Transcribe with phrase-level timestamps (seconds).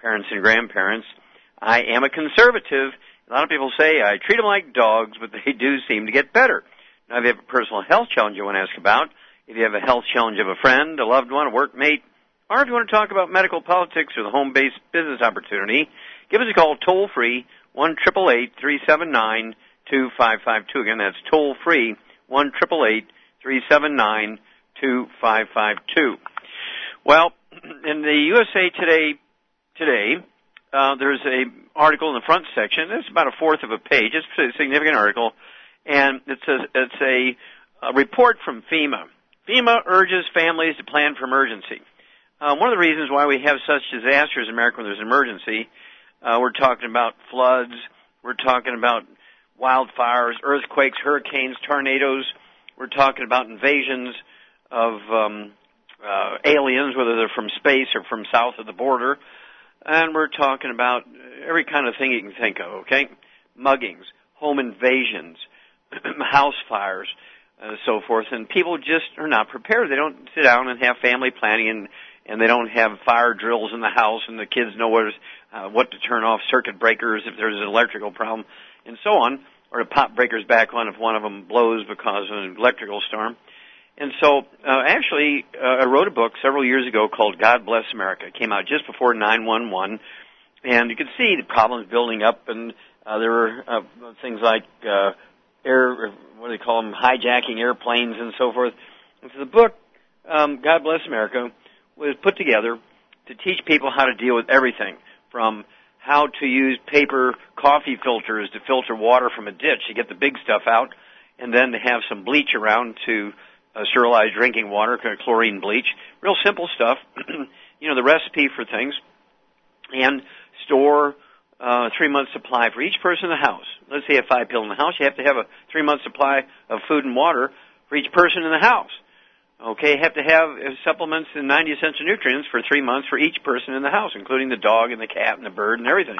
[0.00, 1.06] parents and grandparents.
[1.60, 2.92] I am a conservative.
[3.28, 6.12] A lot of people say I treat them like dogs, but they do seem to
[6.12, 6.64] get better.
[7.08, 9.08] Now, if you have a personal health challenge you want to ask about,
[9.46, 12.02] if you have a health challenge of a friend, a loved one, a workmate,
[12.50, 15.88] or if you want to talk about medical politics or the home-based business opportunity,
[16.30, 19.54] give us a call toll free one triple eight three seven nine
[19.90, 20.80] two five five two.
[20.80, 23.06] Again, that's toll free one triple eight
[23.42, 24.38] three seven nine
[24.80, 26.16] two five five two.
[27.04, 29.18] Well, in the USA Today
[29.78, 30.18] today,
[30.72, 31.44] uh, there's a
[31.78, 32.90] article in the front section.
[32.90, 34.12] It's about a fourth of a page.
[34.12, 35.32] It's a significant article,
[35.86, 39.06] and it's a it's a, a report from FEMA.
[39.48, 41.80] FEMA urges families to plan for emergency.
[42.40, 45.06] Uh, one of the reasons why we have such disasters in America when there's an
[45.06, 45.68] emergency,
[46.22, 47.72] uh, we're talking about floods,
[48.22, 49.02] we're talking about
[49.58, 52.24] wildfires, earthquakes, hurricanes, tornadoes,
[52.78, 54.14] we're talking about invasions
[54.70, 55.52] of um,
[55.98, 59.18] uh, aliens, whether they're from space or from south of the border
[59.88, 61.02] and we're talking about
[61.46, 63.08] every kind of thing you can think of, okay?
[63.58, 64.04] Muggings,
[64.34, 65.38] home invasions,
[66.30, 67.08] house fires,
[67.60, 69.90] and so forth, and people just are not prepared.
[69.90, 71.88] They don't sit down and have family planning and
[72.28, 75.04] and they don't have fire drills in the house and the kids know what,
[75.50, 78.44] uh, what to turn off circuit breakers if there's an electrical problem
[78.84, 79.40] and so on,
[79.72, 83.00] or to pop breakers back on if one of them blows because of an electrical
[83.08, 83.34] storm.
[84.00, 87.82] And so, uh, actually, uh, I wrote a book several years ago called God Bless
[87.92, 88.26] America.
[88.26, 89.98] It came out just before 911,
[90.62, 93.80] and you could see the problems building up, and uh, there were uh,
[94.22, 95.10] things like uh,
[95.64, 98.72] air, what do they call them, hijacking airplanes and so forth.
[99.20, 99.74] And so the book,
[100.30, 101.48] um, God Bless America,
[101.96, 102.78] was put together
[103.26, 104.96] to teach people how to deal with everything
[105.32, 105.64] from
[105.98, 110.14] how to use paper coffee filters to filter water from a ditch to get the
[110.14, 110.94] big stuff out,
[111.40, 113.32] and then to have some bleach around to
[113.74, 115.86] uh, sterilized drinking water, chlorine bleach,
[116.20, 116.98] real simple stuff.
[117.80, 118.94] you know, the recipe for things,
[119.92, 120.22] and
[120.66, 121.14] store
[121.60, 123.66] uh, three month supply for each person in the house.
[123.90, 125.82] Let's say you have five people in the house, you have to have a three
[125.82, 127.50] month supply of food and water
[127.88, 128.90] for each person in the house.
[129.58, 133.18] Okay, you have to have uh, supplements and 90 essential nutrients for three months for
[133.18, 135.88] each person in the house, including the dog and the cat and the bird and
[135.88, 136.18] everything,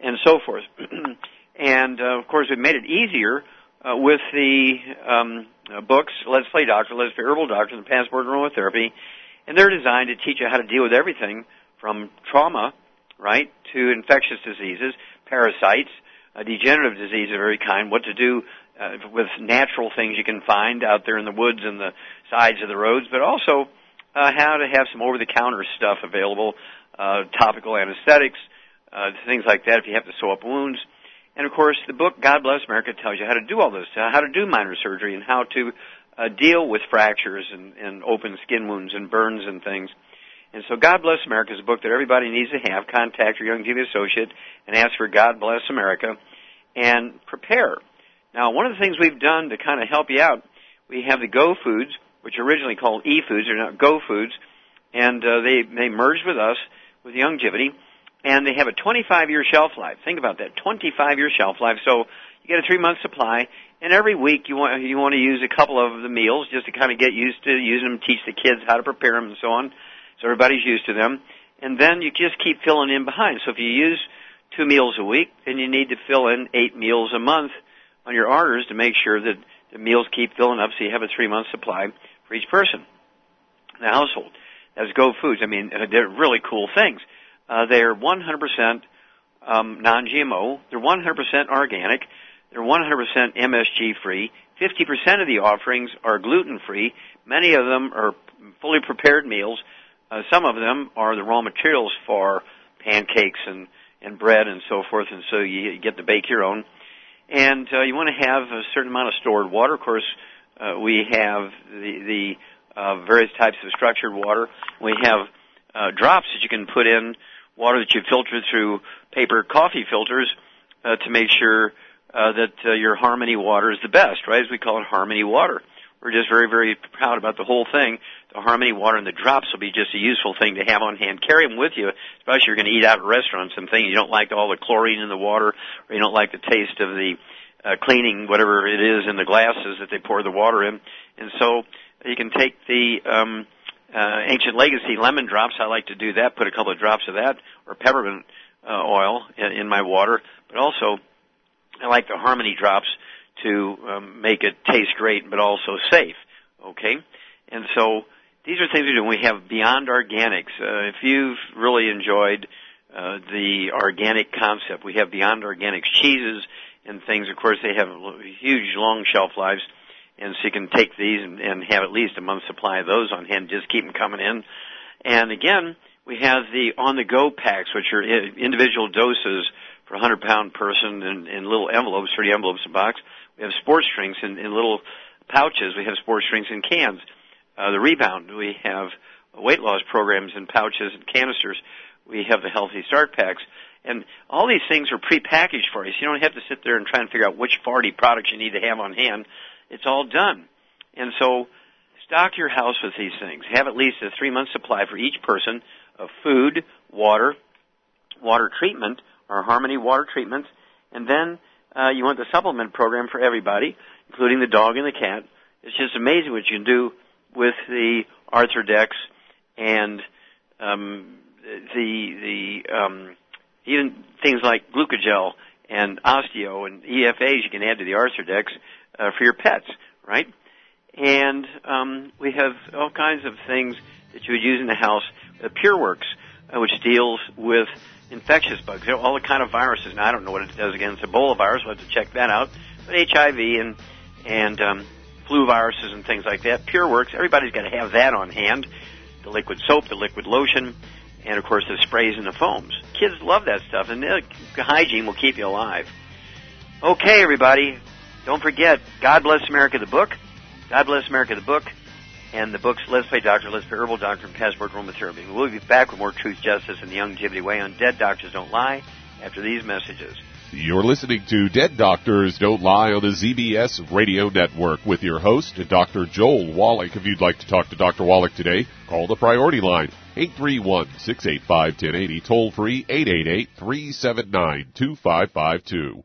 [0.00, 0.64] and so forth.
[1.54, 3.44] and uh, of course, we've made it easier
[3.84, 8.26] uh, with the um, uh, books, Let's Play Doctor, Let's Play Herbal Doctor, and Passport
[8.26, 8.92] Aromatherapy,
[9.46, 11.44] and they're designed to teach you how to deal with everything
[11.80, 12.72] from trauma,
[13.18, 14.94] right, to infectious diseases,
[15.26, 15.92] parasites,
[16.34, 18.42] uh, degenerative disease of every kind, what to do
[18.80, 21.90] uh, with natural things you can find out there in the woods and the
[22.30, 23.68] sides of the roads, but also
[24.16, 26.54] uh, how to have some over-the-counter stuff available,
[26.98, 28.38] uh, topical anesthetics,
[28.92, 30.78] uh, things like that if you have to sew up wounds.
[31.36, 33.86] And of course, the book God Bless America tells you how to do all this,
[33.94, 35.72] how to do minor surgery, and how to
[36.16, 39.90] uh, deal with fractures and, and open skin wounds and burns and things.
[40.52, 42.86] And so, God Bless America is a book that everybody needs to have.
[42.86, 44.30] Contact your Youngevity associate
[44.66, 46.14] and ask for God Bless America,
[46.76, 47.74] and prepare.
[48.32, 50.42] Now, one of the things we've done to kind of help you out,
[50.88, 51.90] we have the Go Foods,
[52.22, 54.32] which are originally called E Foods, they're now Go Foods,
[54.92, 56.56] and uh, they they merged with us
[57.04, 57.74] with Youngevity
[58.24, 59.98] and they have a 25 year shelf life.
[60.04, 61.76] Think about that, 25 year shelf life.
[61.84, 62.04] So
[62.42, 63.46] you get a three month supply,
[63.80, 66.66] and every week you want you want to use a couple of the meals just
[66.66, 69.28] to kind of get used to using them, teach the kids how to prepare them,
[69.28, 69.70] and so on.
[70.20, 71.20] So everybody's used to them,
[71.60, 73.40] and then you just keep filling in behind.
[73.44, 74.00] So if you use
[74.56, 77.52] two meals a week, then you need to fill in eight meals a month
[78.06, 79.36] on your orders to make sure that
[79.72, 81.88] the meals keep filling up, so you have a three month supply
[82.28, 82.86] for each person
[83.74, 84.30] in the household.
[84.76, 85.40] That's Go Foods.
[85.42, 87.00] I mean, they're really cool things.
[87.48, 88.80] Uh, they're 100%
[89.46, 90.60] um, non-GMO.
[90.70, 92.02] They're 100% organic.
[92.50, 94.30] They're 100% MSG free.
[94.60, 96.92] 50% of the offerings are gluten free.
[97.26, 98.12] Many of them are
[98.60, 99.60] fully prepared meals.
[100.10, 102.42] Uh, some of them are the raw materials for
[102.84, 103.66] pancakes and
[104.04, 106.64] and bread and so forth, and so you get to bake your own.
[107.30, 109.74] And uh, you want to have a certain amount of stored water.
[109.74, 110.04] Of course,
[110.60, 112.32] uh, we have the the
[112.76, 114.48] uh, various types of structured water.
[114.80, 115.26] We have
[115.74, 117.14] uh, drops that you can put in
[117.56, 118.80] water that you filter through
[119.12, 120.30] paper coffee filters
[120.84, 121.72] uh, to make sure
[122.12, 124.42] uh, that uh, your Harmony water is the best, right?
[124.42, 125.62] As we call it Harmony water.
[126.02, 127.96] We're just very, very proud about the whole thing.
[128.34, 130.96] The Harmony water and the drops will be just a useful thing to have on
[130.96, 131.24] hand.
[131.26, 133.88] Carry them with you, especially if you're going to eat out at restaurants and things.
[133.88, 136.76] You don't like all the chlorine in the water, or you don't like the taste
[136.78, 137.14] of the
[137.64, 140.78] uh, cleaning whatever it is in the glasses that they pour the water in.
[141.16, 141.62] And so
[142.04, 143.46] you can take the um,
[143.94, 145.54] uh, Ancient Legacy lemon drops.
[145.60, 146.36] I like to do that.
[146.36, 147.36] Put a couple of drops of that
[147.66, 148.24] or peppermint
[148.68, 150.20] uh, oil in, in my water.
[150.48, 150.98] But also,
[151.82, 152.86] I like the Harmony drops
[153.42, 156.16] to um, make it taste great, but also safe.
[156.64, 156.94] Okay,
[157.50, 158.02] and so
[158.46, 159.04] these are things we do.
[159.04, 160.54] We have Beyond Organics.
[160.60, 162.46] Uh, if you've really enjoyed
[162.94, 166.44] uh, the organic concept, we have Beyond Organics cheeses
[166.86, 167.28] and things.
[167.28, 167.88] Of course, they have
[168.40, 169.62] huge long shelf lives,
[170.18, 172.86] and so you can take these and, and have at least a month's supply of
[172.86, 173.48] those on hand.
[173.50, 174.44] Just keep them coming in.
[175.04, 175.76] And again,
[176.06, 179.50] we have the on-the-go packs, which are individual doses
[179.86, 183.00] for a 100 pound person in, in little envelopes, 30 envelopes a box.
[183.36, 184.80] We have sports drinks in, in little
[185.28, 185.74] pouches.
[185.76, 187.00] We have sports drinks in cans.
[187.56, 188.88] Uh, the rebound, we have
[189.36, 191.56] weight loss programs in pouches and canisters.
[192.06, 193.42] We have the healthy start packs.
[193.84, 195.92] And all these things are prepackaged for you.
[195.92, 198.30] So you don't have to sit there and try and figure out which farty products
[198.32, 199.26] you need to have on hand.
[199.74, 200.44] It's all done.
[200.96, 201.46] And so
[202.06, 203.44] stock your house with these things.
[203.52, 205.62] Have at least a three month supply for each person
[205.98, 207.34] of food, water,
[208.22, 210.48] water treatment, our Harmony water treatments,
[210.92, 211.38] and then
[211.74, 213.76] uh, you want the supplement program for everybody,
[214.08, 215.24] including the dog and the cat.
[215.64, 216.92] It's just amazing what you can do
[217.34, 218.88] with the Arthrodex
[219.58, 220.00] and
[220.60, 221.16] um,
[221.74, 223.16] the the um,
[223.64, 225.32] even things like glucogel
[225.68, 228.44] and osteo and EFAs you can add to the Arthrodex
[228.98, 229.66] uh, for your pets,
[230.06, 230.26] right?
[230.94, 233.76] And um, we have all kinds of things
[234.12, 235.02] that you would use in the house.
[235.42, 236.06] Uh, PureWorks,
[236.50, 237.68] uh, which deals with
[238.10, 239.94] infectious bugs, all the kind of viruses.
[239.94, 241.62] Now I don't know what it does against Ebola virus.
[241.64, 242.50] We'll have to check that out.
[242.86, 243.76] But HIV and
[244.26, 244.86] and um,
[245.26, 246.66] flu viruses and things like that.
[246.66, 247.14] PureWorks.
[247.14, 248.66] Everybody's got to have that on hand.
[249.22, 250.76] The liquid soap, the liquid lotion,
[251.24, 252.72] and of course the sprays and the foams.
[252.98, 254.04] Kids love that stuff, and
[254.56, 255.88] hygiene will keep you alive.
[256.82, 257.78] Okay, everybody,
[258.24, 260.10] don't forget God Bless America the book.
[260.70, 261.64] God Bless America the book
[262.32, 265.32] and the books Let's Play Doctor, Let's Play Herbal Doctor, and Passport Aromatherapy.
[265.32, 268.50] We'll be back with more Truth, Justice, and the Youngevity Way on Dead Doctors Don't
[268.50, 268.82] Lie
[269.22, 270.16] after these messages.
[270.50, 275.58] You're listening to Dead Doctors Don't Lie on the ZBS Radio Network with your host,
[275.68, 276.06] Dr.
[276.06, 276.96] Joel Wallach.
[276.96, 278.04] If you'd like to talk to Dr.
[278.04, 282.84] Wallach today, call the priority line, 831-685-1080, toll free,
[283.58, 286.04] 888-379-2552.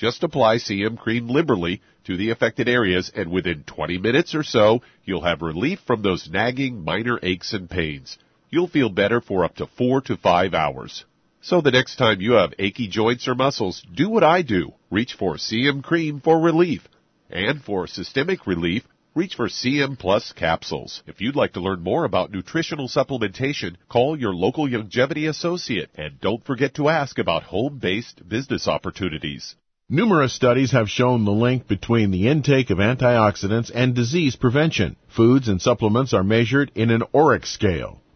[0.00, 4.80] Just apply CM cream liberally to the affected areas and within 20 minutes or so,
[5.04, 8.16] you'll have relief from those nagging minor aches and pains.
[8.48, 11.04] You'll feel better for up to four to five hours.
[11.42, 14.72] So the next time you have achy joints or muscles, do what I do.
[14.90, 16.88] Reach for CM cream for relief.
[17.28, 21.02] And for systemic relief, reach for CM Plus capsules.
[21.06, 26.18] If you'd like to learn more about nutritional supplementation, call your local Youngevity associate and
[26.22, 29.56] don't forget to ask about home-based business opportunities.
[29.92, 34.94] Numerous studies have shown the link between the intake of antioxidants and disease prevention.
[35.08, 38.00] Foods and supplements are measured in an ORAC scale.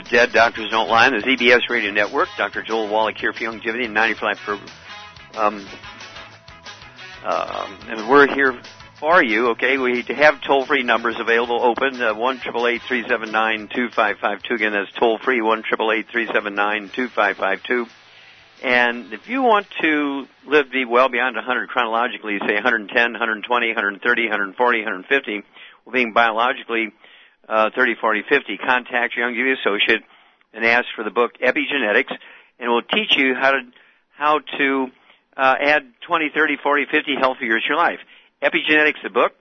[0.00, 2.30] To Dead Doctors Don't Lie on the ZBS Radio Network.
[2.38, 2.62] Dr.
[2.62, 4.58] Joel Wallach here for Youngevity and 95 for,
[5.36, 5.66] um,
[7.22, 8.58] uh, and we're here
[8.98, 9.76] for you, okay?
[9.76, 17.86] We have toll-free numbers available open, uh, 1 2552 Again, that's toll-free, 1 2552
[18.62, 24.22] And if you want to live be well beyond 100 chronologically, say 110, 120, 130,
[24.22, 25.42] 140, 150,
[25.84, 26.90] well, being biologically
[27.50, 30.02] uh, 30, 40, 50, contact your Youngevity associate
[30.54, 32.12] and ask for the book Epigenetics,
[32.58, 33.60] and we'll teach you how to
[34.16, 34.86] how to
[35.36, 37.98] uh, add 20, 30, 40, 50 healthy years to your life.
[38.42, 39.32] Epigenetics, the book,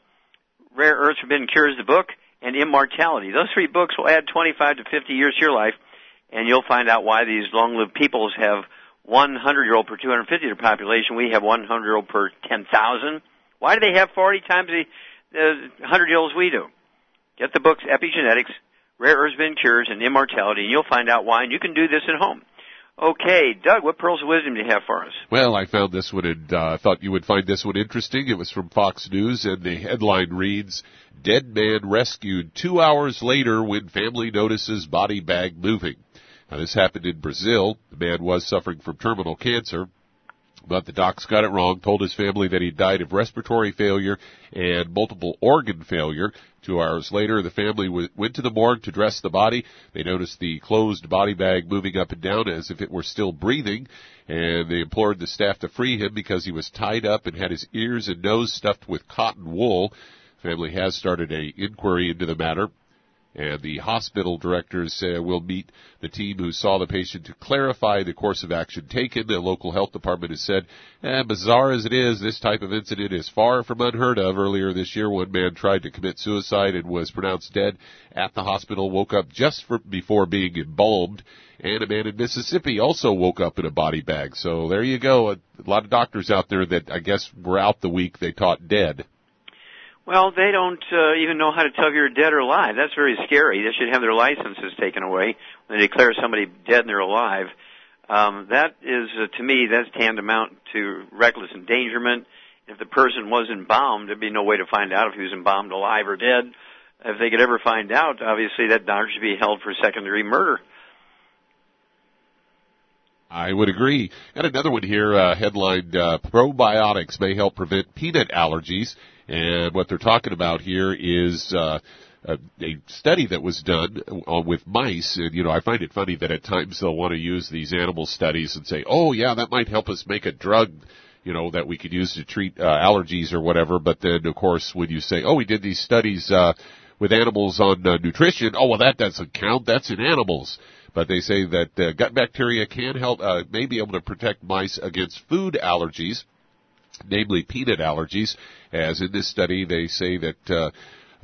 [0.75, 2.07] Rare Earths, Forbidden Cures, the book,
[2.41, 3.31] and Immortality.
[3.31, 5.73] Those three books will add 25 to 50 years to your life,
[6.31, 8.63] and you'll find out why these long-lived peoples have
[9.03, 11.15] 100 year old per 250 their population.
[11.15, 13.21] We have 100 year old per 10,000.
[13.59, 14.83] Why do they have 40 times the,
[15.33, 16.67] the 100 year olds we do?
[17.39, 18.51] Get the books Epigenetics,
[18.99, 21.87] Rare Earths Forbidden Cures, and Immortality, and you'll find out why, and you can do
[21.87, 22.41] this at home.
[23.01, 25.13] Okay, Doug, what pearls of wisdom do you have for us?
[25.31, 28.27] Well, I found this one and uh, thought you would find this one interesting.
[28.27, 30.83] It was from Fox News, and the headline reads,
[31.23, 35.95] Dead man rescued two hours later when family notices body bag moving.
[36.51, 37.77] Now, this happened in Brazil.
[37.89, 39.87] The man was suffering from terminal cancer.
[40.69, 44.19] But the docs got it wrong, told his family that he died of respiratory failure
[44.53, 46.31] and multiple organ failure.
[46.61, 49.65] Two hours later, the family w- went to the morgue to dress the body.
[49.93, 53.31] They noticed the closed body bag moving up and down as if it were still
[53.31, 53.87] breathing,
[54.27, 57.49] and they implored the staff to free him because he was tied up and had
[57.49, 59.91] his ears and nose stuffed with cotton wool.
[60.43, 62.69] Family has started a inquiry into the matter.
[63.35, 65.71] And the hospital directors say uh, will meet
[66.01, 69.27] the team who saw the patient to clarify the course of action taken.
[69.27, 70.65] The local health department has said,
[71.03, 74.37] eh, bizarre as it is, this type of incident is far from unheard of.
[74.37, 77.77] Earlier this year, one man tried to commit suicide and was pronounced dead
[78.13, 81.21] at the hospital, woke up just for, before being embalmed.
[81.59, 84.35] And a man in Mississippi also woke up in a body bag.
[84.37, 85.29] So there you go.
[85.29, 88.31] A, a lot of doctors out there that I guess were out the week they
[88.31, 89.05] taught dead.
[90.09, 92.73] Well, they don't uh, even know how to tell if you're dead or alive.
[92.75, 93.61] That's very scary.
[93.61, 95.37] They should have their licenses taken away
[95.67, 97.45] when they declare somebody dead and they're alive.
[98.09, 102.25] Um, that is, uh, to me, that's tantamount to reckless endangerment.
[102.67, 105.31] If the person was embalmed, there'd be no way to find out if he was
[105.31, 106.53] embalmed alive or dead.
[107.05, 110.23] If they could ever find out, obviously that doctor should be held for second degree
[110.23, 110.59] murder.
[113.29, 114.09] I would agree.
[114.33, 118.95] Got another one here, uh, headlined, uh, probiotics may help prevent peanut allergies.
[119.29, 121.79] And what they're talking about here is, uh,
[122.25, 125.93] a, a study that was done uh, with mice, and you know, I find it
[125.93, 129.35] funny that at times they'll want to use these animal studies and say, "Oh, yeah,
[129.35, 130.71] that might help us make a drug
[131.23, 133.79] you know, that we could use to treat uh, allergies or whatever.
[133.79, 136.53] But then, of course, when you say, oh, we did these studies uh,
[136.99, 139.65] with animals on uh, nutrition, oh, well, that doesn't count.
[139.65, 140.57] That's in animals.
[140.93, 144.43] But they say that uh, gut bacteria can help, uh, may be able to protect
[144.43, 146.23] mice against food allergies,
[147.07, 148.35] namely peanut allergies.
[148.71, 150.71] As in this study, they say that uh,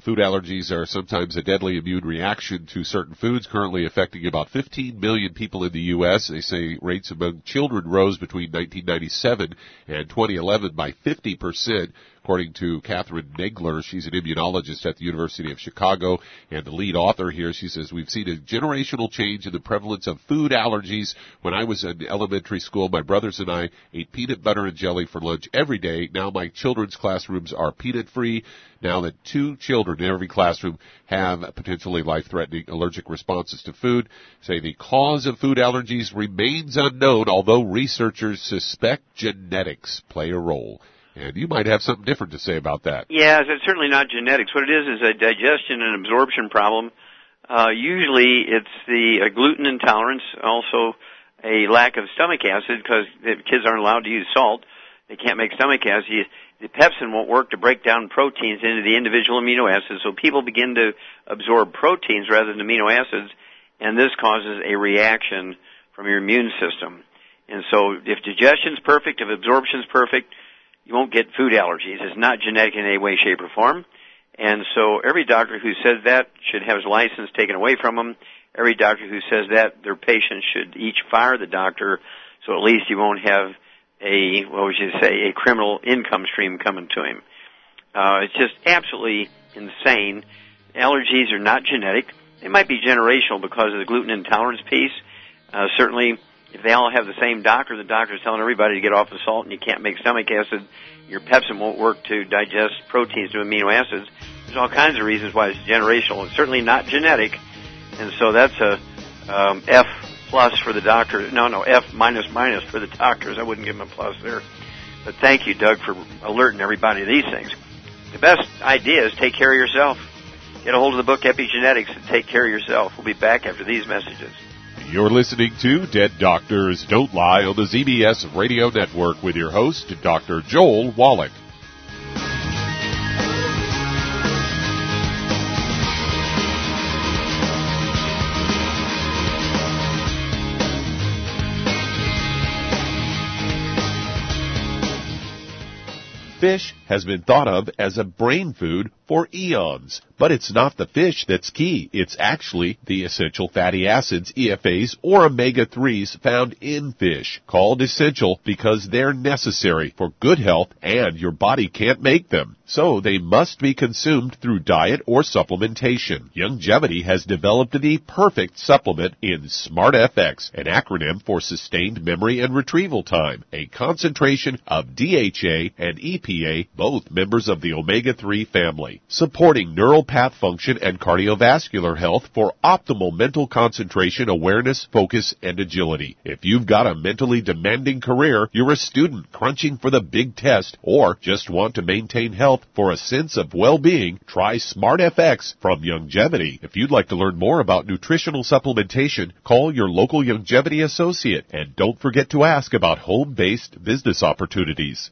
[0.05, 4.99] Food allergies are sometimes a deadly immune reaction to certain foods, currently affecting about 15
[4.99, 6.27] million people in the U.S.
[6.27, 9.55] They say rates among children rose between 1997
[9.87, 11.91] and 2011 by 50 percent
[12.25, 16.17] according to Cathryn Nagler, She's an immunologist at the University of Chicago
[16.49, 17.53] and the lead author here.
[17.53, 21.13] She says, we've seen a generational change in the prevalence of food allergies.
[21.43, 25.05] When I was in elementary school, my brothers and I ate peanut butter and jelly
[25.05, 26.09] for lunch every day.
[26.11, 28.43] Now my children's classrooms are peanut free.
[28.81, 34.09] Now that two children in every classroom have potentially life-threatening allergic responses to food,
[34.41, 40.81] say the cause of food allergies remains unknown, although researchers suspect genetics play a role.
[41.15, 43.07] And you might have something different to say about that.
[43.09, 44.53] Yeah, it's certainly not genetics.
[44.53, 46.91] What it is is a digestion and absorption problem.
[47.47, 50.95] Uh, usually it's the uh, gluten intolerance, also
[51.43, 54.65] a lack of stomach acid because the kids aren't allowed to use salt.
[55.07, 56.25] They can't make stomach acid.
[56.59, 60.41] The pepsin won't work to break down proteins into the individual amino acids, so people
[60.41, 60.93] begin to
[61.27, 63.29] absorb proteins rather than amino acids,
[63.79, 65.55] and this causes a reaction
[65.95, 67.03] from your immune system.
[67.47, 70.33] And so if digestion's perfect, if absorption's perfect,
[70.85, 71.99] you won't get food allergies.
[71.99, 73.85] It's not genetic in any way, shape, or form.
[74.37, 78.15] And so every doctor who says that should have his license taken away from him.
[78.57, 81.99] Every doctor who says that, their patients should each fire the doctor
[82.45, 83.51] so at least he won't have
[84.01, 87.21] a, what would you say, a criminal income stream coming to him.
[87.93, 90.23] Uh, it's just absolutely insane.
[90.75, 92.13] Allergies are not genetic.
[92.41, 94.91] They might be generational because of the gluten intolerance piece.
[95.51, 96.19] Uh, certainly,
[96.55, 99.19] if they all have the same doctor, the doctor's telling everybody to get off the
[99.25, 100.65] salt and you can't make stomach acid,
[101.09, 104.09] your pepsin won't work to digest proteins to amino acids.
[104.45, 106.25] There's all kinds of reasons why it's generational.
[106.25, 107.37] It's certainly not genetic.
[107.99, 108.79] And so that's a,
[109.27, 109.85] um, F
[110.29, 111.29] plus for the doctor.
[111.29, 113.37] No, no, F minus minus for the doctors.
[113.37, 114.41] I wouldn't give them a plus there.
[115.03, 115.93] But thank you, Doug, for
[116.23, 117.53] alerting everybody to these things.
[118.13, 119.97] The best idea is take care of yourself.
[120.63, 122.93] Get a hold of the book Epigenetics and take care of yourself.
[122.97, 124.31] We'll be back after these messages.
[124.91, 129.91] You're listening to Dead Doctors Don't Lie on the ZBS Radio Network with your host,
[130.03, 130.41] Dr.
[130.47, 131.31] Joel Wallach.
[146.39, 150.01] Fish has been thought of as a brain food for eons.
[150.17, 151.89] But it's not the fish that's key.
[151.91, 158.87] It's actually the essential fatty acids, EFAs, or omega-3s found in fish, called essential because
[158.87, 162.55] they're necessary for good health and your body can't make them.
[162.67, 166.33] So they must be consumed through diet or supplementation.
[166.35, 173.03] Youngevity has developed the perfect supplement in SmartFX, an acronym for sustained memory and retrieval
[173.03, 180.03] time, a concentration of DHA and EPA, both members of the omega-3 family, supporting neural
[180.03, 186.17] path function and cardiovascular health for optimal mental concentration, awareness, focus, and agility.
[186.23, 190.77] If you've got a mentally demanding career, you're a student crunching for the big test,
[190.81, 196.63] or just want to maintain health for a sense of well-being, try SmartFX from Youngevity.
[196.63, 201.75] If you'd like to learn more about nutritional supplementation, call your local Youngevity associate and
[201.75, 205.11] don't forget to ask about home-based business opportunities.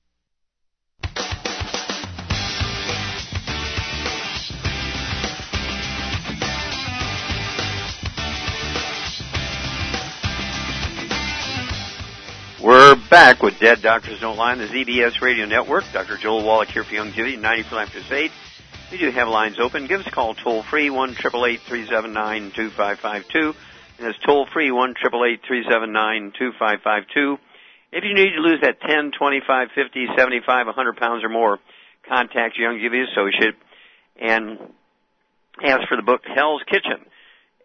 [12.91, 15.85] We're back with Dead Doctors Don't Lie on the ZBS Radio Network.
[15.93, 16.17] Dr.
[16.17, 18.31] Joel Wallach here for Youngevity, 90 for Life Crusade.
[18.91, 19.87] We do have lines open.
[19.87, 23.55] Give us a call toll free, 1 379 2552.
[23.97, 27.37] And it's toll free, 1 379 2552.
[27.93, 31.59] If you need to lose that 10, 25, 50, 75, 100 pounds or more,
[32.09, 33.55] contact your Youngevity associate
[34.19, 34.59] and
[35.63, 37.05] ask for the book Hell's Kitchen.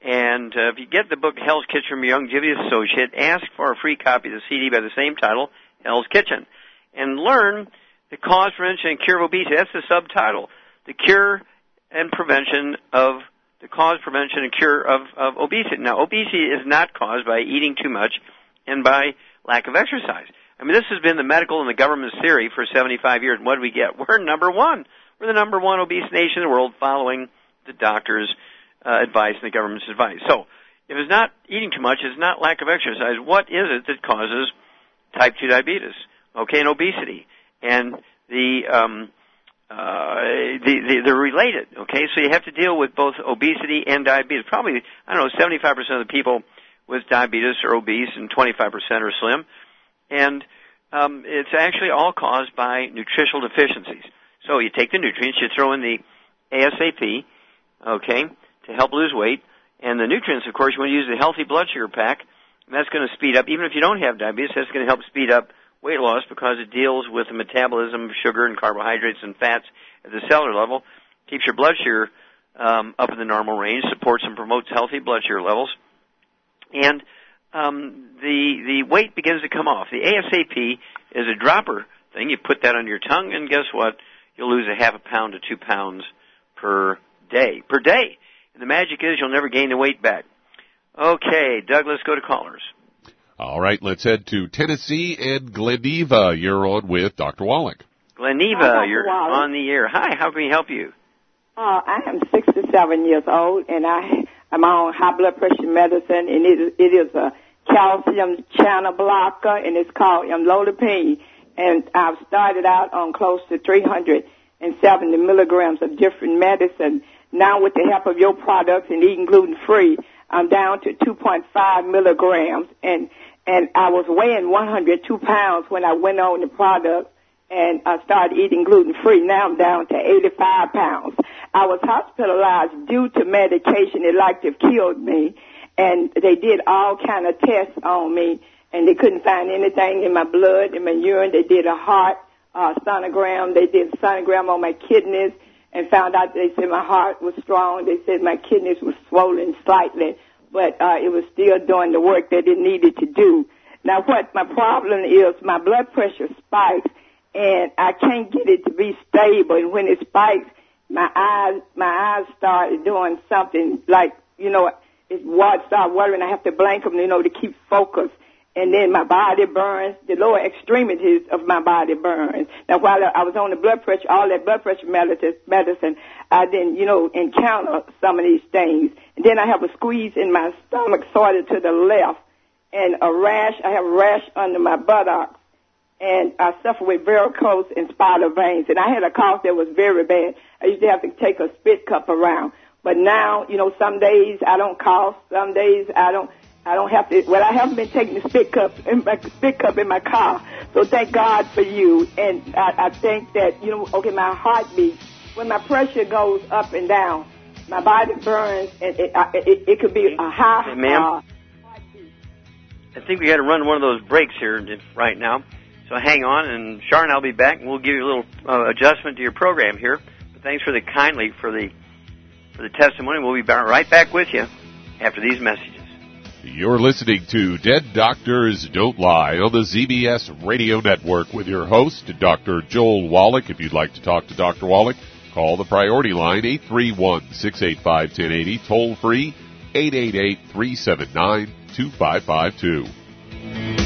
[0.03, 3.73] And uh, if you get the book Hell's Kitchen from your Youngevity associate, ask for
[3.73, 5.51] a free copy of the CD by the same title,
[5.83, 6.47] Hell's Kitchen,
[6.95, 7.69] and learn
[8.11, 9.57] the cause, prevention, and cure of obesity.
[9.57, 10.49] That's the subtitle:
[10.87, 11.43] the cure
[11.91, 13.21] and prevention of
[13.61, 15.79] the cause, prevention, and cure of, of obesity.
[15.79, 18.13] Now, obesity is not caused by eating too much
[18.67, 19.15] and by
[19.47, 20.27] lack of exercise.
[20.59, 23.37] I mean, this has been the medical and the government's theory for 75 years.
[23.39, 23.99] And what do we get?
[23.99, 24.85] We're number one.
[25.21, 27.29] We're the number one obese nation in the world, following
[27.67, 28.33] the doctors'
[28.87, 30.21] uh, advice and the government's advice.
[30.29, 30.47] So,
[30.89, 33.19] if it's not eating too much, it's not lack of exercise.
[33.19, 34.53] What is it that causes
[35.19, 35.99] type 2 diabetes?
[36.37, 37.27] Okay, and obesity.
[37.61, 37.97] And
[38.29, 39.09] the, um,
[39.69, 41.67] uh, the, the, they're related.
[41.77, 44.45] Okay, so you have to deal with both obesity and diabetes.
[44.47, 45.67] Probably, I don't know, 75%
[46.01, 46.43] of the people
[46.87, 49.45] with diabetes are obese and 25% are slim.
[50.09, 50.45] And
[50.93, 54.05] um, it's actually all caused by nutritional deficiencies.
[54.47, 55.99] So you take the nutrients, you throw in the
[56.53, 57.25] ASAP,
[57.85, 58.25] okay,
[58.67, 59.43] to help lose weight.
[59.81, 62.21] And the nutrients, of course, you want to use the healthy blood sugar pack.
[62.67, 64.91] And that's going to speed up, even if you don't have diabetes, that's going to
[64.91, 65.51] help speed up
[65.83, 69.65] weight loss because it deals with the metabolism of sugar and carbohydrates and fats
[70.05, 70.83] at the cellular level,
[71.31, 72.11] keeps your blood sugar
[72.59, 75.71] um, up in the normal range, supports and promotes healthy blood sugar levels,
[76.73, 77.03] and
[77.53, 79.89] um, the the weight begins to come off.
[79.91, 80.79] The ASAP
[81.13, 82.31] is a dropper thing.
[82.31, 83.97] You put that on your tongue, and guess what?
[84.37, 86.03] You'll lose a half a pound to two pounds
[86.57, 86.99] per
[87.31, 87.63] day.
[87.69, 88.19] Per day.
[88.57, 90.25] And the magic is you'll never gain the weight back.
[90.99, 92.63] Okay, Doug, let's go to callers.
[93.39, 96.41] All right, let's head to Tennessee and Gleneva.
[96.41, 97.45] You're on with Dr.
[97.45, 97.85] Wallach.
[98.19, 99.87] Gleneva, you're on the air.
[99.87, 100.95] Hi, how can we help you?
[101.55, 106.47] Uh, I am 67 years old, and I am on high blood pressure medicine, and
[106.47, 107.33] it, it is a
[107.71, 111.21] calcium channel blocker, and it's called amlodipine.
[111.59, 117.03] And I've started out on close to 370 milligrams of different medicine.
[117.37, 119.99] Now, with the help of your products and eating gluten free,
[120.31, 123.11] I'm down to 2.5 milligrams, and
[123.47, 127.13] and I was weighing 102 pounds when I went on the product
[127.49, 129.21] and I started eating gluten free.
[129.25, 131.15] Now I'm down to 85 pounds.
[131.55, 134.03] I was hospitalized due to medication.
[134.03, 135.37] It like to have killed me.
[135.79, 138.41] And they did all kind of tests on me
[138.73, 141.31] and they couldn't find anything in my blood, in my urine.
[141.31, 142.19] They did a heart
[142.53, 143.55] uh, sonogram.
[143.55, 145.33] They did sonogram on my kidneys
[145.77, 147.85] and found out they said my heart was strong.
[147.85, 150.17] They said my kidneys were swollen slightly,
[150.51, 153.47] but uh, it was still doing the work that it needed to do.
[153.85, 156.91] Now what my problem is, my blood pressure spikes
[157.35, 159.57] and I can't get it to be stable.
[159.57, 160.49] And when it spikes,
[160.89, 161.85] my eyes, my
[162.19, 164.71] eyes started doing something like, you know,
[165.11, 166.23] it's what start watering.
[166.23, 168.09] I have to blink them, you know, to keep focus.
[168.57, 169.97] And then my body burns.
[170.09, 172.49] The lower extremities of my body burns.
[172.69, 175.97] Now, while I was on the blood pressure, all that blood pressure medicine,
[176.31, 178.91] I didn't, you know, encounter some of these things.
[179.17, 182.19] And then I have a squeeze in my stomach, sort of to the left,
[182.73, 183.55] and a rash.
[183.63, 185.39] I have a rash under my buttocks
[186.01, 188.67] and I suffer with varicose and spider veins.
[188.69, 190.35] And I had a cough that was very bad.
[190.61, 192.53] I used to have to take a spit cup around.
[192.83, 195.17] But now, you know, some days I don't cough.
[195.31, 196.31] Some days I don't.
[196.67, 197.23] I don't have to.
[197.29, 200.43] Well, I haven't been taking the spit cup in my spit cup in my car.
[200.75, 202.09] So thank God for you.
[202.19, 204.99] And I, I think that you know, okay, my heartbeat
[205.35, 207.25] when my pressure goes up and down,
[207.69, 210.63] my body burns, and it it, it could be a high.
[210.65, 211.03] Hey, ma'am.
[211.03, 211.23] Uh,
[212.97, 214.59] I think we got to run one of those breaks here
[214.97, 215.45] right now.
[215.89, 218.71] So hang on, and Sharon, I'll be back, and we'll give you a little uh,
[218.71, 220.01] adjustment to your program here.
[220.33, 221.71] But thanks for the kindly for the
[222.57, 223.21] for the testimony.
[223.21, 224.47] We'll be right back with you
[225.01, 225.76] after these messages.
[226.55, 232.09] You're listening to Dead Doctors Don't Lie on the ZBS Radio Network with your host,
[232.21, 232.63] Dr.
[232.69, 233.51] Joel Wallach.
[233.51, 234.67] If you'd like to talk to Dr.
[234.67, 234.95] Wallach,
[235.35, 239.35] call the priority line 831 685 1080, toll free
[239.75, 243.86] 888 379 2552.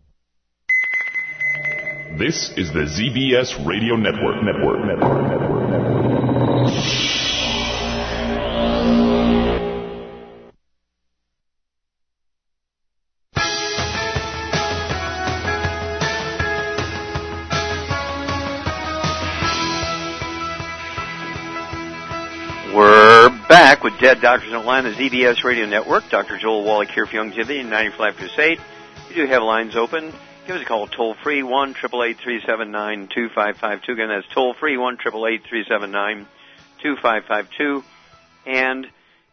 [2.17, 4.43] This is the ZBS Radio Network.
[4.43, 4.85] Network.
[4.85, 5.29] Network.
[5.29, 5.69] Network.
[5.69, 6.01] Network.
[22.75, 26.03] We're back with Dead Doctors on the ZBS Radio Network.
[26.09, 26.37] Dr.
[26.37, 28.59] Joel Wallach here for Youngevity and 95 Crusade.
[29.07, 30.13] We do have lines open.
[30.51, 33.83] Give us a call toll free one triple eight three seven nine two five five
[33.83, 33.93] two.
[33.93, 36.27] Again, that's toll free one triple eight three seven nine
[36.83, 37.85] two five five two.
[38.45, 38.85] And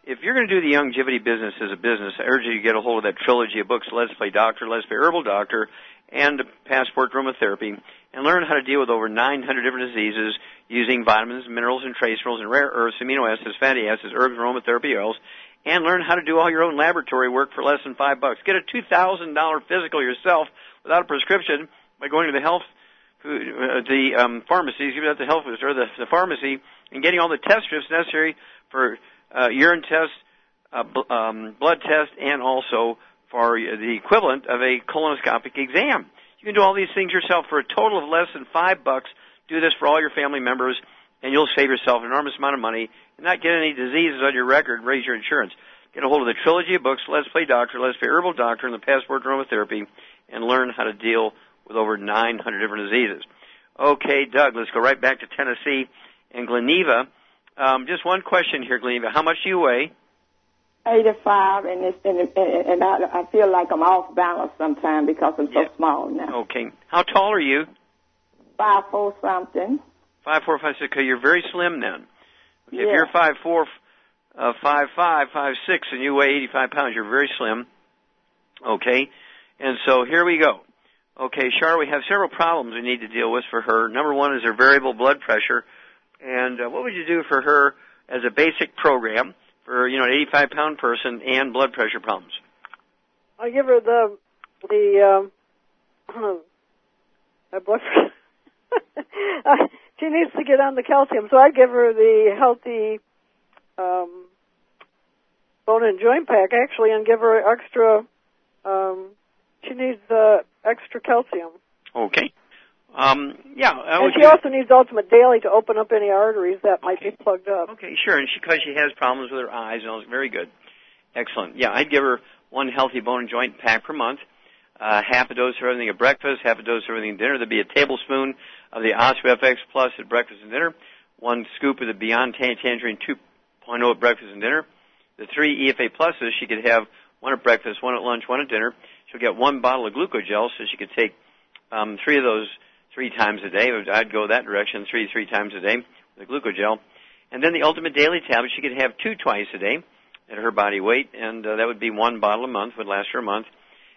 [0.05, 2.61] if you're going to do the Youngevity business as a business, I urge you to
[2.61, 5.69] get a hold of that trilogy of books, Let's Play Doctor, Let's Play Herbal Doctor,
[6.09, 7.75] and Passport Aromatherapy,
[8.15, 12.19] and learn how to deal with over 900 different diseases using vitamins, minerals, and trace
[12.25, 15.17] minerals, and rare earths, amino acids, fatty acids, herbs, aromatherapy oils,
[15.67, 18.39] and learn how to do all your own laboratory work for less than five bucks.
[18.47, 19.35] Get a $2,000
[19.67, 20.47] physical yourself
[20.85, 21.69] without a prescription
[22.01, 22.63] by going to the health
[23.23, 26.59] food, uh, the um, pharmacies, even at the health food store, the, the pharmacy,
[26.93, 28.37] and getting all the test strips necessary
[28.71, 28.99] for
[29.35, 30.13] uh, urine test,
[30.73, 32.99] uh, bl- um, blood test, and also
[33.31, 36.07] for the equivalent of a colonoscopic exam.
[36.41, 39.11] You can do all these things yourself for a total of less than five bucks.
[39.49, 40.81] Do this for all your family members,
[41.23, 44.35] and you'll save yourself an enormous amount of money and not get any diseases on
[44.35, 44.85] your record.
[44.85, 45.53] Raise your insurance.
[45.95, 48.67] Get a hold of the trilogy of books, Let's Play Doctor, Let's Play Herbal Doctor,
[48.67, 49.87] and the Passport Aromatherapy,
[50.29, 51.33] and learn how to deal
[51.67, 53.23] with over 900 different diseases.
[53.79, 55.89] Okay, Doug, let's go right back to Tennessee
[56.33, 57.07] and Gleneva.
[57.57, 59.13] Um, just one question here, Gleneva.
[59.13, 59.93] How much do you weigh?
[60.87, 65.35] 85, and it's and, and, and I, I feel like I'm off balance sometimes because
[65.39, 65.69] I'm so Yeah.
[65.77, 66.43] small now.
[66.43, 66.67] Okay.
[66.87, 67.65] How tall are you?
[68.57, 69.81] Five four something.
[70.25, 70.93] Five four, five six.
[70.93, 72.07] Okay, you're very slim then.
[72.69, 73.67] Okay, If you're five four,
[74.37, 77.67] uh, five five, five six, and you weigh 85 pounds, you're very slim.
[78.67, 79.11] Okay,
[79.61, 80.61] and so here we go.
[81.21, 83.89] Okay, Char, we have several problems we need to deal with for her.
[83.89, 85.65] Number one is her variable blood pressure,
[86.23, 87.75] and uh, what would you do for her
[88.09, 92.33] as a basic program for you know an 85 pound person and blood pressure problems?
[93.39, 94.17] I give her the
[94.69, 95.29] the
[96.09, 96.41] um,
[97.53, 97.81] uh, blood.
[98.97, 99.67] uh,
[99.99, 103.01] she needs to get on the calcium, so I give her the healthy
[103.77, 104.27] um,
[105.67, 108.07] bone and joint pack actually, and give her extra.
[108.65, 109.11] Um,
[109.69, 111.51] she needs uh, extra calcium,
[111.95, 112.33] Okay.
[112.95, 113.73] Um, yeah.
[113.73, 117.49] And she also needs Ultimate Daily to open up any arteries that might be plugged
[117.49, 117.69] up.
[117.71, 118.19] Okay, sure.
[118.19, 120.49] And she, because she has problems with her eyes and all, very good.
[121.15, 121.57] Excellent.
[121.57, 124.21] Yeah, I'd give her one healthy bone and joint pack per month,
[124.81, 127.39] uh, half a dose of everything at breakfast, half a dose of everything at dinner.
[127.39, 128.35] There'd be a tablespoon
[128.73, 130.75] of the OsteoFX Plus at breakfast and dinner,
[131.19, 134.65] one scoop of the Beyond Tan- Tangerine 2.0 at breakfast and dinner.
[135.19, 136.85] The three EFA Pluses, she could have
[137.21, 138.75] one at breakfast, one at lunch, one at dinner.
[139.11, 141.15] She'll get one bottle of glucogel, so she could take
[141.73, 142.49] um, three of those
[142.95, 143.71] three times a day.
[143.93, 146.79] I'd go that direction, three three times a day with the glucogel.
[147.31, 149.79] And then the Ultimate Daily tablet, she could have two twice a day
[150.31, 153.09] at her body weight, and uh, that would be one bottle a month, would last
[153.13, 153.47] her a month.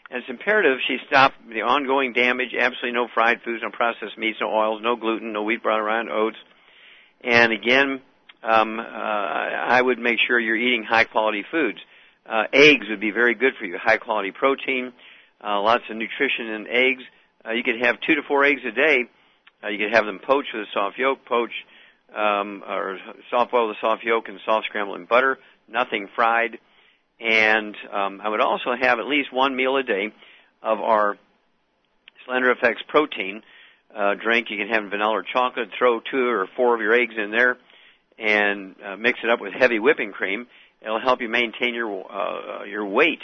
[0.10, 2.50] And it's imperative she stop the ongoing damage.
[2.58, 6.04] Absolutely no fried foods, no processed meats, no oils, no gluten, no wheat, bran, rye,
[6.12, 6.38] oats.
[7.24, 8.02] And again,
[8.44, 11.80] um, uh, I would make sure you're eating high quality foods.
[12.26, 13.78] Uh, eggs would be very good for you.
[13.78, 14.94] High quality protein,
[15.44, 17.04] uh, lots of nutrition in eggs.
[17.46, 19.06] Uh, you could have two to four eggs a day.
[19.64, 21.52] Uh, you could have them poached with a soft yolk, poach,
[22.16, 25.40] um, or soft boil with soft yolk and soft scramble in butter.
[25.68, 26.60] Nothing fried.
[27.20, 30.12] And um, I would also have at least one meal a day
[30.64, 31.18] of our
[32.26, 33.44] Slender Effects protein
[33.96, 34.48] uh, drink.
[34.50, 35.70] You can have vanilla or chocolate.
[35.78, 37.58] Throw two or four of your eggs in there,
[38.18, 40.48] and uh, mix it up with heavy whipping cream.
[40.82, 43.22] It'll help you maintain your uh, your weight.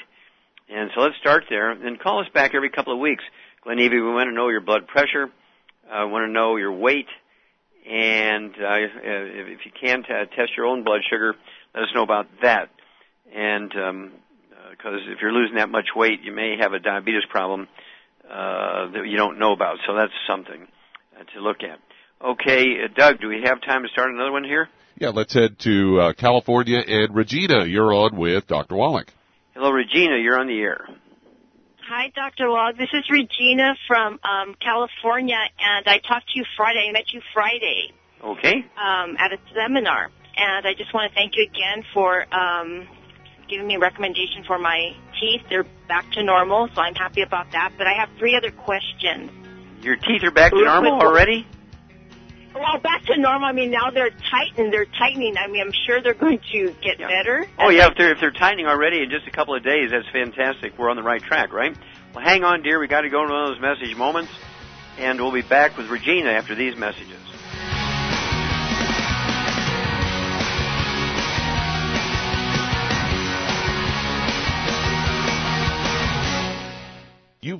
[0.69, 1.75] And so let's start there.
[1.75, 3.23] Then call us back every couple of weeks.
[3.63, 5.29] Glen Evie, we want to know your blood pressure.
[5.89, 7.07] I uh, want to know your weight.
[7.89, 11.35] And uh, if you can t- test your own blood sugar,
[11.73, 12.69] let us know about that.
[13.33, 14.11] And because um,
[14.85, 17.67] uh, if you're losing that much weight, you may have a diabetes problem
[18.29, 19.77] uh, that you don't know about.
[19.87, 20.67] So that's something
[21.17, 21.79] uh, to look at.
[22.25, 24.67] Okay, uh, Doug, do we have time to start another one here?
[24.99, 26.79] Yeah, let's head to uh, California.
[26.79, 28.75] And Regina, you're on with Dr.
[28.75, 29.13] Wallach.
[29.53, 30.17] Hello, Regina.
[30.17, 30.87] You're on the air.
[31.87, 32.49] Hi, Dr.
[32.49, 32.77] Wallach.
[32.77, 36.87] This is Regina from um, California, and I talked to you Friday.
[36.89, 37.93] I met you Friday.
[38.23, 38.65] Okay.
[38.75, 42.87] Um, at a seminar, and I just want to thank you again for um,
[43.47, 45.41] giving me a recommendation for my teeth.
[45.47, 47.73] They're back to normal, so I'm happy about that.
[47.77, 49.29] But I have three other questions.
[49.83, 51.45] Your teeth are back to normal already?
[52.53, 53.47] Well, back to normal.
[53.47, 54.73] I mean, now they're tightened.
[54.73, 55.37] They're tightening.
[55.37, 57.07] I mean, I'm sure they're going to get yeah.
[57.07, 57.45] better.
[57.59, 60.09] Oh yeah, if they're if they're tightening already in just a couple of days, that's
[60.11, 60.77] fantastic.
[60.77, 61.75] We're on the right track, right?
[62.15, 62.79] Well, hang on, dear.
[62.79, 64.31] We got to go to one of those message moments,
[64.97, 67.26] and we'll be back with Regina after these messages.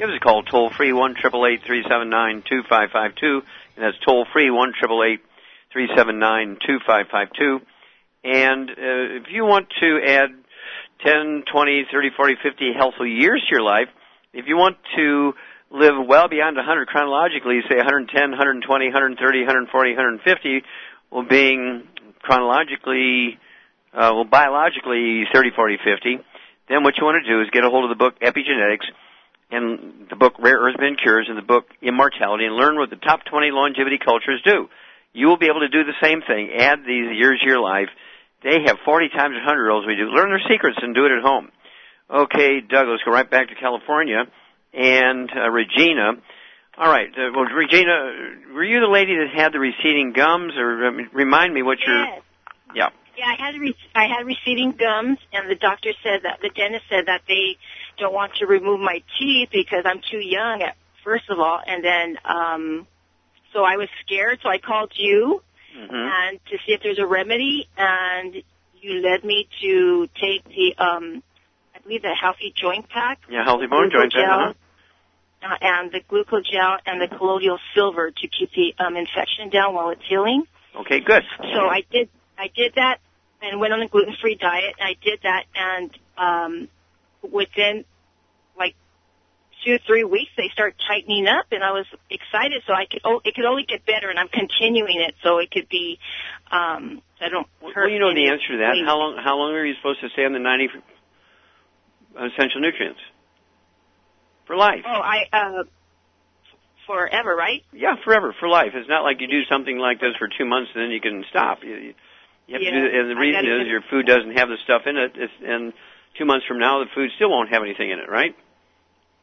[0.00, 3.42] Give us a call, toll free, 1 379 2552
[3.76, 7.60] and that's toll free, 1 379 2552
[8.24, 10.32] And uh, if you want to add
[11.04, 13.92] 10, 20, 30, 40, 50 healthful years to your life,
[14.32, 15.34] if you want to
[15.68, 20.62] live well beyond 100 chronologically, say 110, 120, 130, 140, 150,
[21.10, 21.84] well, being
[22.22, 23.36] chronologically,
[23.92, 26.24] uh, well, biologically 30, 40, 50,
[26.70, 28.88] then what you want to do is get a hold of the book Epigenetics
[29.50, 32.96] and the book Rare Earth Men Cures and the book Immortality and learn what the
[32.96, 34.68] top 20 longevity cultures do.
[35.12, 36.50] You will be able to do the same thing.
[36.56, 37.88] Add these years to your life.
[38.42, 40.08] They have 40 times 100 year olds we do.
[40.08, 41.50] Learn their secrets and do it at home.
[42.08, 44.24] Okay, Doug, let's go right back to California.
[44.72, 46.12] And uh, Regina.
[46.78, 47.10] All right.
[47.10, 51.52] Uh, well, Regina, were you the lady that had the receding gums, or uh, remind
[51.52, 51.98] me what your?
[51.98, 52.22] Yes.
[52.74, 52.88] Yeah.
[53.18, 56.84] Yeah, I had re- I had receding gums, and the doctor said that the dentist
[56.88, 57.58] said that they
[58.00, 60.62] don't want to remove my teeth because I'm too young.
[60.62, 62.86] At first of all, and then um,
[63.52, 65.94] so I was scared, so I called you Mm-hmm.
[65.94, 68.34] and to see if there's a remedy, and
[68.82, 71.22] you led me to take the um,
[71.74, 73.20] I believe the healthy joint pack.
[73.30, 74.28] Yeah, healthy bone joint pack.
[74.28, 74.52] Uh-huh.
[75.46, 79.90] uh, and the glucogel and the colloidal silver to keep the um, infection down while
[79.90, 80.42] it's healing.
[80.80, 81.22] Okay, good.
[81.54, 82.98] So I did I did that
[83.40, 84.74] and went on a gluten free diet.
[84.78, 86.68] And I did that and um
[87.22, 87.84] within
[88.56, 88.74] like
[89.64, 93.02] two or three weeks they start tightening up and I was excited so I could
[93.04, 95.98] oh it could only get better and I'm continuing it so it could be
[96.50, 98.74] um I don't hurt Well, you know the answer to that.
[98.86, 99.20] How long?
[99.22, 100.68] How long are you supposed to stay on the 90
[102.16, 103.00] essential nutrients?
[104.46, 104.82] For life.
[104.86, 105.62] Oh I uh
[106.86, 107.62] forever, right?
[107.72, 108.72] Yeah, forever, for life.
[108.74, 111.24] It's not like you do something like this for two months and then you can
[111.30, 111.62] stop.
[111.62, 111.94] You, you
[112.48, 114.82] you have Yeah, to do, and the reason is your food doesn't have the stuff
[114.86, 115.72] in it, it's, and
[116.18, 118.34] two months from now the food still won't have anything in it, right?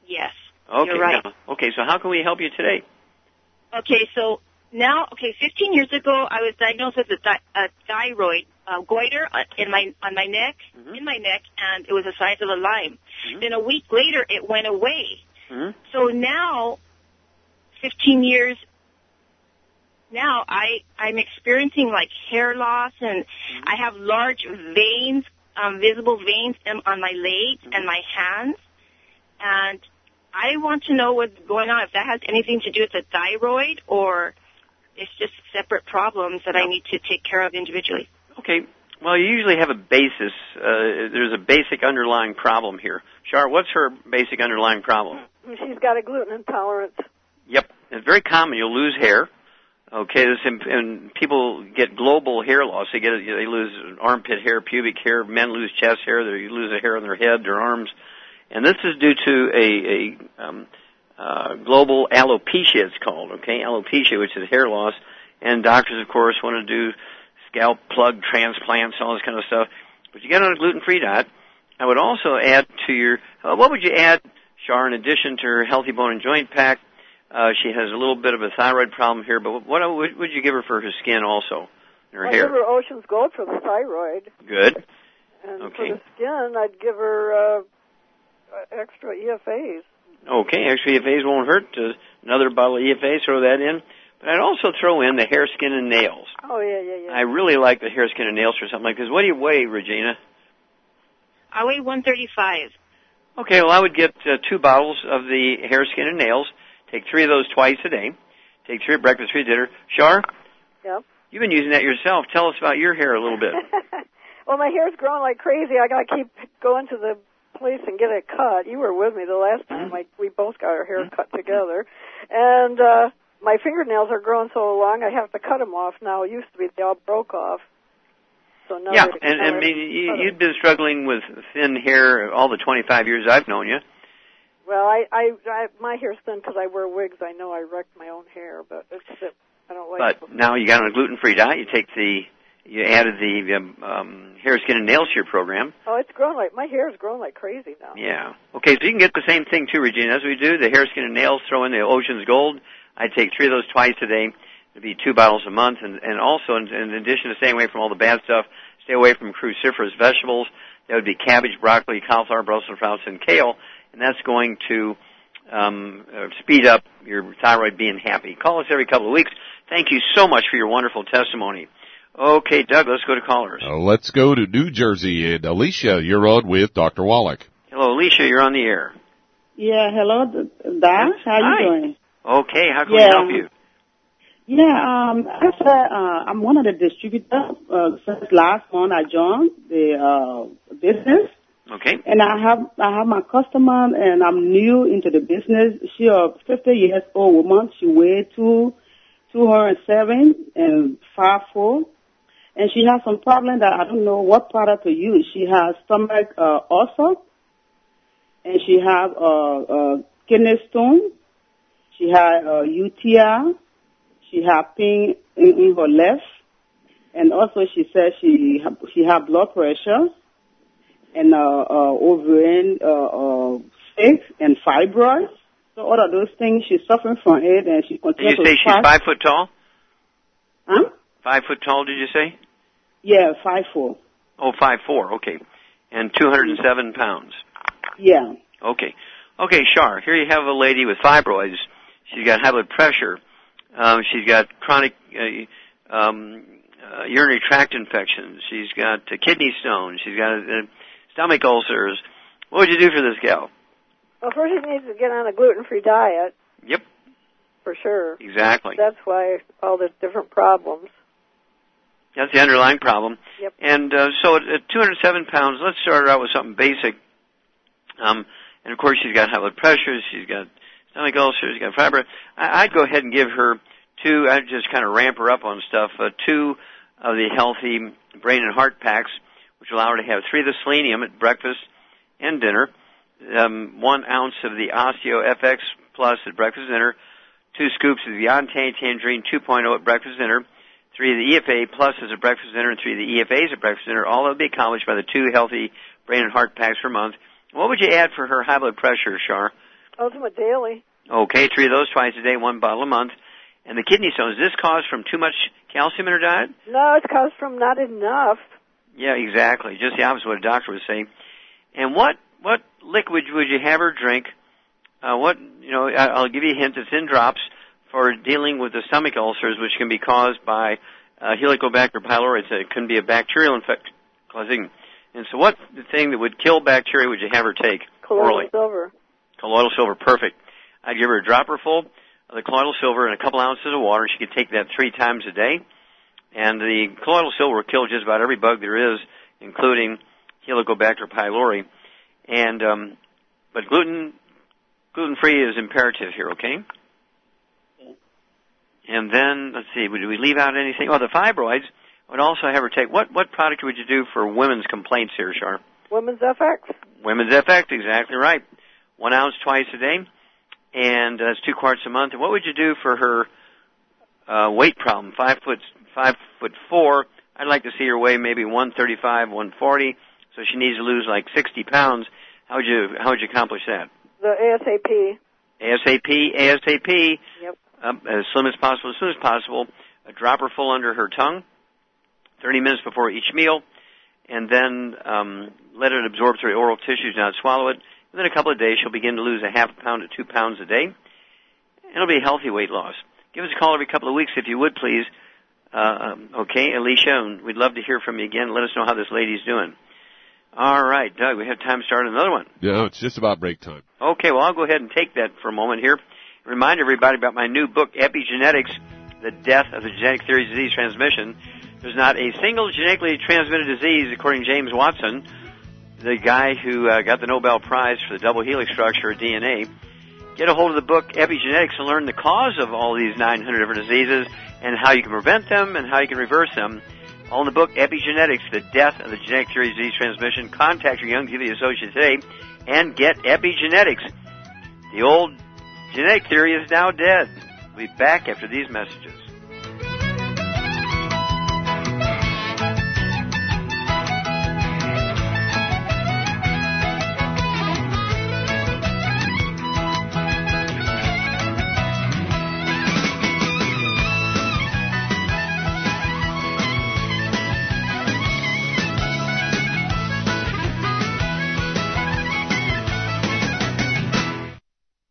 [0.07, 0.31] Yes.
[0.69, 0.89] Okay.
[0.91, 1.23] You're right.
[1.23, 2.83] now- okay, so how can we help you today?
[3.77, 8.45] Okay, so now, okay, 15 years ago, I was diagnosed with a, thi- a thyroid
[8.67, 10.95] uh, goiter in my on my neck, Mm-hmm.
[10.95, 12.97] in my neck, and it was the size of a lime.
[13.41, 15.19] Then a week later, it went away.
[15.49, 15.73] Mhm.
[15.93, 16.79] So now,
[17.81, 18.57] 15 years.
[20.11, 23.25] Now I I'm experiencing like hair loss and
[23.65, 25.25] I have large veins,
[25.61, 28.55] um, visible veins in, on my legs and my hands,
[29.39, 29.79] and
[30.33, 31.83] I want to know what's going on.
[31.83, 34.33] If that has anything to do with the thyroid or
[34.95, 38.09] it's just separate problems that I need to take care of individually.
[38.39, 38.61] Okay.
[39.01, 40.33] Well, you usually have a basis.
[40.55, 43.03] Uh, there's a basic underlying problem here.
[43.29, 45.19] Char, what's her basic underlying problem?
[45.47, 46.95] She's got a gluten intolerance.
[47.47, 48.57] Yep, it's very common.
[48.57, 49.29] You'll lose hair.
[49.91, 52.87] Okay, this and people get global hair loss.
[52.91, 53.71] They get they lose
[54.01, 55.23] armpit hair, pubic hair.
[55.23, 56.25] Men lose chest hair.
[56.25, 57.89] They lose a hair on their head, their arms,
[58.51, 59.67] and this is due to a,
[60.39, 60.67] a um,
[61.17, 62.85] uh, global alopecia.
[62.85, 64.93] It's called okay, alopecia, which is hair loss.
[65.41, 66.97] And doctors, of course, want to do
[67.49, 69.67] scalp plug transplants, all this kind of stuff.
[70.11, 71.27] But you get on a gluten-free diet.
[71.79, 73.19] I would also add to your.
[73.41, 74.21] Uh, what would you add,
[74.65, 76.79] Char, in addition to her healthy bone and joint pack?
[77.29, 80.31] Uh, she has a little bit of a thyroid problem here, but what would would
[80.31, 81.67] you give her for her skin also?
[82.13, 82.43] Her I'd hair.
[82.43, 84.83] give her Ocean's Gold for the thyroid, Good.
[85.45, 85.75] and Okay.
[85.75, 89.81] for the skin, I'd give her uh, uh, extra EFAs.
[90.29, 91.67] Okay, actually, EFAs won't hurt.
[91.77, 93.81] Uh, another bottle of EFAs, throw that in.
[94.19, 96.27] But I'd also throw in the hair, skin, and nails.
[96.49, 97.11] Oh yeah, yeah, yeah.
[97.11, 99.09] I really like the hair, skin, and nails for something like this.
[99.09, 100.17] What do you weigh, Regina?
[101.51, 102.69] I weigh 135.
[103.39, 106.47] Okay, well, I would get uh, two bottles of the hair, skin, and nails.
[106.91, 108.11] Take three of those twice a day.
[108.67, 109.69] Take three at breakfast, three at dinner.
[109.97, 110.23] Char,
[110.83, 111.03] Yep.
[111.31, 112.25] you've been using that yourself.
[112.33, 113.53] Tell us about your hair a little bit.
[114.47, 115.75] well, my hair's growing like crazy.
[115.81, 116.27] I gotta keep
[116.61, 117.17] going to the
[117.57, 118.67] place and get it cut.
[118.67, 119.89] You were with me the last time.
[119.89, 121.85] Like we both got our hair cut together,
[122.29, 123.09] and uh
[123.41, 126.23] my fingernails are growing so long I have to cut them off now.
[126.23, 127.61] It used to be they all broke off.
[128.67, 131.23] So now yeah, and, and I mean, you, you've been struggling with
[131.53, 133.77] thin hair all the 25 years I've known you.
[134.67, 137.17] Well, I, I, I my hair's thin because I wear wigs.
[137.21, 139.33] I know I wrecked my own hair, but it's it,
[139.69, 140.19] I don't like.
[140.19, 141.59] But now you got on a gluten-free diet.
[141.59, 142.21] You take the,
[142.65, 145.73] you added the um, um, hair, skin, and nails to your program.
[145.87, 147.93] Oh, it's grown like my hair's grown like crazy now.
[147.95, 148.33] Yeah.
[148.55, 150.15] Okay, so you can get the same thing too, Regina.
[150.15, 151.41] As we do, the hair, skin, and nails.
[151.47, 152.59] Throw in the Ocean's Gold.
[152.97, 154.27] I take three of those twice a day.
[154.73, 157.67] It'd be two bottles a month, and and also in, in addition to staying away
[157.71, 158.45] from all the bad stuff,
[158.83, 160.47] stay away from cruciferous vegetables.
[160.87, 163.55] That would be cabbage, broccoli, cauliflower, Brussels sprouts, and kale,
[163.93, 164.95] and that's going to
[165.51, 168.35] um, uh, speed up your thyroid being happy.
[168.35, 169.31] Call us every couple of weeks.
[169.69, 171.67] Thank you so much for your wonderful testimony.
[172.17, 173.63] Okay, Doug, let's go to callers.
[173.65, 175.35] Uh, let's go to New Jersey.
[175.35, 177.03] And Alicia, you're on with Dr.
[177.03, 177.47] Wallach.
[177.69, 178.93] Hello, Alicia, you're on the air.
[179.55, 181.13] Yeah, hello, D- Doc.
[181.25, 181.59] How Hi.
[181.63, 181.95] you doing?
[182.25, 183.05] Okay, how can Yeah.
[183.07, 183.49] we help you?
[184.49, 187.29] Yeah, um, actually, uh, I'm one of the distributors.
[187.69, 191.29] Uh, since last month, I joined the uh, business,
[191.69, 191.97] Okay.
[192.05, 195.75] and I have I have my customer, and I'm new into the business.
[195.97, 197.71] She a 50 years old woman.
[197.79, 198.73] She weighed two,
[199.33, 201.83] 207 and five four,
[202.55, 205.27] and she has some problem that I don't know what product to use.
[205.33, 207.19] She has stomach uh, ulcer,
[208.45, 209.97] and she have uh, uh,
[210.29, 211.11] kidney stone.
[211.97, 213.55] She had uh, UTI.
[214.31, 216.23] She had pain in, in her left,
[217.13, 218.61] and also she said she
[218.93, 220.07] she had blood pressure,
[221.17, 223.57] and uh, uh, ovarian uh, uh,
[223.95, 225.29] cysts and fibroids.
[225.75, 228.35] So all of those things, she's suffering from it, and she continues.
[228.35, 228.83] Did you say she's fast.
[228.83, 229.49] five foot tall?
[230.67, 230.89] Huh?
[231.23, 232.37] Five foot tall, did you say?
[233.03, 233.97] Yeah, five four.
[234.39, 235.15] Oh, five four.
[235.15, 235.37] Okay,
[235.91, 237.33] and two hundred and seven pounds.
[237.99, 238.33] Yeah.
[238.61, 238.93] Okay,
[239.39, 240.01] okay, Shar.
[240.01, 241.55] Here you have a lady with fibroids.
[242.13, 243.19] She's got high blood pressure.
[243.75, 246.43] Um, she's got chronic uh, um,
[246.81, 248.41] uh, urinary tract infections.
[248.49, 250.01] She's got uh, kidney stones.
[250.03, 250.65] She's got uh,
[251.17, 251.97] stomach ulcers.
[252.49, 253.49] What would you do for this gal?
[254.21, 256.35] Well, first she needs to get on a gluten-free diet.
[256.65, 256.81] Yep.
[257.63, 258.17] For sure.
[258.19, 258.75] Exactly.
[258.77, 260.89] That's why all the different problems.
[262.15, 263.17] That's the underlying problem.
[263.41, 263.53] Yep.
[263.59, 266.95] And uh, so at, at 207 pounds, let's start her out with something basic.
[268.01, 268.25] Um,
[268.63, 269.99] and of course, she's got high blood pressure.
[270.11, 270.47] She's got
[270.91, 271.53] stomach ulcers.
[271.53, 272.05] She's got fiber.
[272.37, 273.59] I, I'd go ahead and give her
[274.03, 274.27] two.
[274.29, 275.91] I'd just kind of ramp her up on stuff.
[275.99, 276.55] Uh, two
[277.03, 277.79] of the healthy
[278.21, 279.11] brain and heart packs,
[279.59, 281.59] which allow her to have three of the selenium at breakfast
[282.19, 282.69] and dinner.
[283.37, 285.57] Um, one ounce of the Osteo FX
[285.95, 286.95] Plus at breakfast and dinner.
[287.57, 290.45] Two scoops of the Yante Tangerine 2.0 at breakfast and dinner
[290.97, 293.61] three of the EFA pluses at breakfast and dinner and three of the EFAs at
[293.61, 294.05] breakfast and dinner.
[294.05, 295.71] All that will be accomplished by the two healthy
[296.07, 297.13] brain and heart packs per month.
[297.53, 299.53] What would you add for her high blood pressure, Shar?
[300.01, 300.83] Ultimate Daily.
[301.07, 303.11] Okay, three of those twice a day, one bottle a month.
[303.65, 305.35] And the kidney stones, is this caused from too much
[305.71, 306.49] calcium in her diet?
[306.67, 308.39] No, it's caused from not enough.
[308.97, 309.77] Yeah, exactly.
[309.79, 311.05] Just the opposite of what a doctor would say.
[311.75, 314.25] And what what liquid would you have her drink?
[315.01, 316.75] Uh, what you know, I'll give you a hint.
[316.77, 317.39] It's in drops
[317.91, 320.77] for dealing with the stomach ulcers, which can be caused by
[321.21, 322.39] uh, Helicobacter pylori.
[322.41, 323.93] It's a- It can be a bacterial infection
[324.31, 324.69] causing.
[325.13, 328.49] And so, what the thing that would kill bacteria would you have her take orally?
[328.49, 328.91] Colloidal silver.
[329.39, 330.35] Colloidal silver, perfect.
[330.83, 331.79] I'd give her a dropper full
[332.29, 334.07] of the colloidal silver and a couple ounces of water.
[334.11, 335.59] She could take that three times a day.
[336.37, 338.99] And the colloidal silver will kill just about every bug there is,
[339.41, 339.97] including
[340.47, 341.65] Helicobacter pylori.
[342.27, 342.97] And um,
[343.55, 344.13] but gluten
[344.93, 346.57] gluten free is imperative here, okay?
[348.87, 350.89] And then let's see, would we leave out anything?
[350.91, 351.65] Oh, the fibroids.
[352.09, 355.33] Would also have her take what what product would you do for women's complaints here,
[355.37, 355.61] Sharp?
[355.89, 356.59] Women's FX.
[357.03, 358.43] Women's FX, exactly right.
[358.97, 359.97] One ounce twice a day,
[360.73, 362.13] and that's two quarts a month.
[362.13, 363.25] And what would you do for her
[364.27, 365.13] uh, weight problem?
[365.15, 365.59] Five foot
[365.95, 367.05] five foot four.
[367.35, 369.95] I'd like to see her weigh maybe one thirty five, one forty.
[370.35, 372.05] So she needs to lose like sixty pounds.
[372.47, 373.89] How would you how would you accomplish that?
[374.21, 375.17] The ASAP.
[375.61, 377.19] ASAP, ASAP.
[377.41, 377.57] Yep.
[377.83, 379.67] Um, as slim as possible, as soon as possible.
[380.07, 381.43] A dropper full under her tongue,
[382.41, 383.61] 30 minutes before each meal,
[384.29, 387.77] and then um, let it absorb through the oral tissues, not swallow it.
[388.13, 390.23] Within a couple of days, she'll begin to lose a half a pound to two
[390.23, 390.83] pounds a day.
[390.85, 392.95] And it'll be healthy weight loss.
[393.33, 395.05] Give us a call every couple of weeks if you would, please.
[395.73, 398.53] Uh, um, okay, Alicia, and we'd love to hear from you again.
[398.53, 399.73] Let us know how this lady's doing.
[400.55, 402.45] All right, Doug, we have time to start another one.
[402.61, 403.83] No, it's just about break time.
[404.01, 405.99] Okay, well, I'll go ahead and take that for a moment here.
[406.45, 408.71] Remind everybody about my new book, Epigenetics,
[409.21, 411.37] The Death of the Genetic Theory of Disease Transmission.
[411.81, 415.27] There's not a single genetically transmitted disease, according to James Watson,
[415.99, 419.69] the guy who uh, got the Nobel Prize for the double helix structure of DNA.
[420.37, 423.57] Get a hold of the book, Epigenetics, and learn the cause of all these 900
[423.57, 424.27] different diseases
[424.61, 426.79] and how you can prevent them and how you can reverse them.
[427.31, 430.49] All in the book, Epigenetics, The Death of the Genetic Theory of Disease Transmission.
[430.49, 432.17] Contact your Youngevity associate today
[432.67, 434.13] and get Epigenetics.
[434.93, 435.33] The old
[435.95, 437.29] genetic theory is now dead.
[437.75, 439.26] We'll be back after these messages.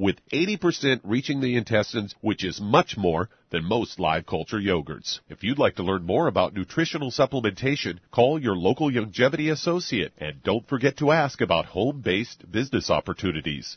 [0.00, 5.18] With 80% reaching the intestines, which is much more than most live culture yogurts.
[5.28, 10.40] If you'd like to learn more about nutritional supplementation, call your local Youngevity associate and
[10.44, 13.76] don't forget to ask about home-based business opportunities.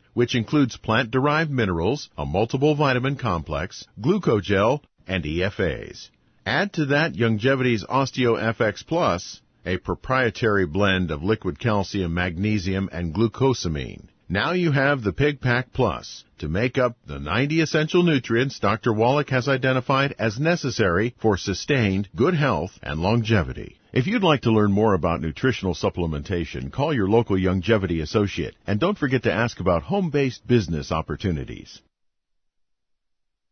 [0.13, 6.09] which includes plant-derived minerals, a multiple vitamin complex, glucogel, and EFAs.
[6.45, 14.07] Add to that Youngevity's OsteoFX Plus, a proprietary blend of liquid calcium, magnesium, and glucosamine.
[14.31, 18.93] Now you have the Pig Pack Plus to make up the 90 essential nutrients Dr.
[18.93, 23.75] Wallach has identified as necessary for sustained good health and longevity.
[23.91, 28.79] If you'd like to learn more about nutritional supplementation, call your local Youngevity associate and
[28.79, 31.81] don't forget to ask about home-based business opportunities.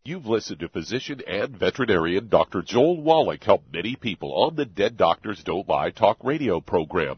[0.06, 2.62] You've listened to physician and veterinarian Dr.
[2.62, 7.18] Joel Wallach help many people on the Dead Doctors Don't Lie talk radio program.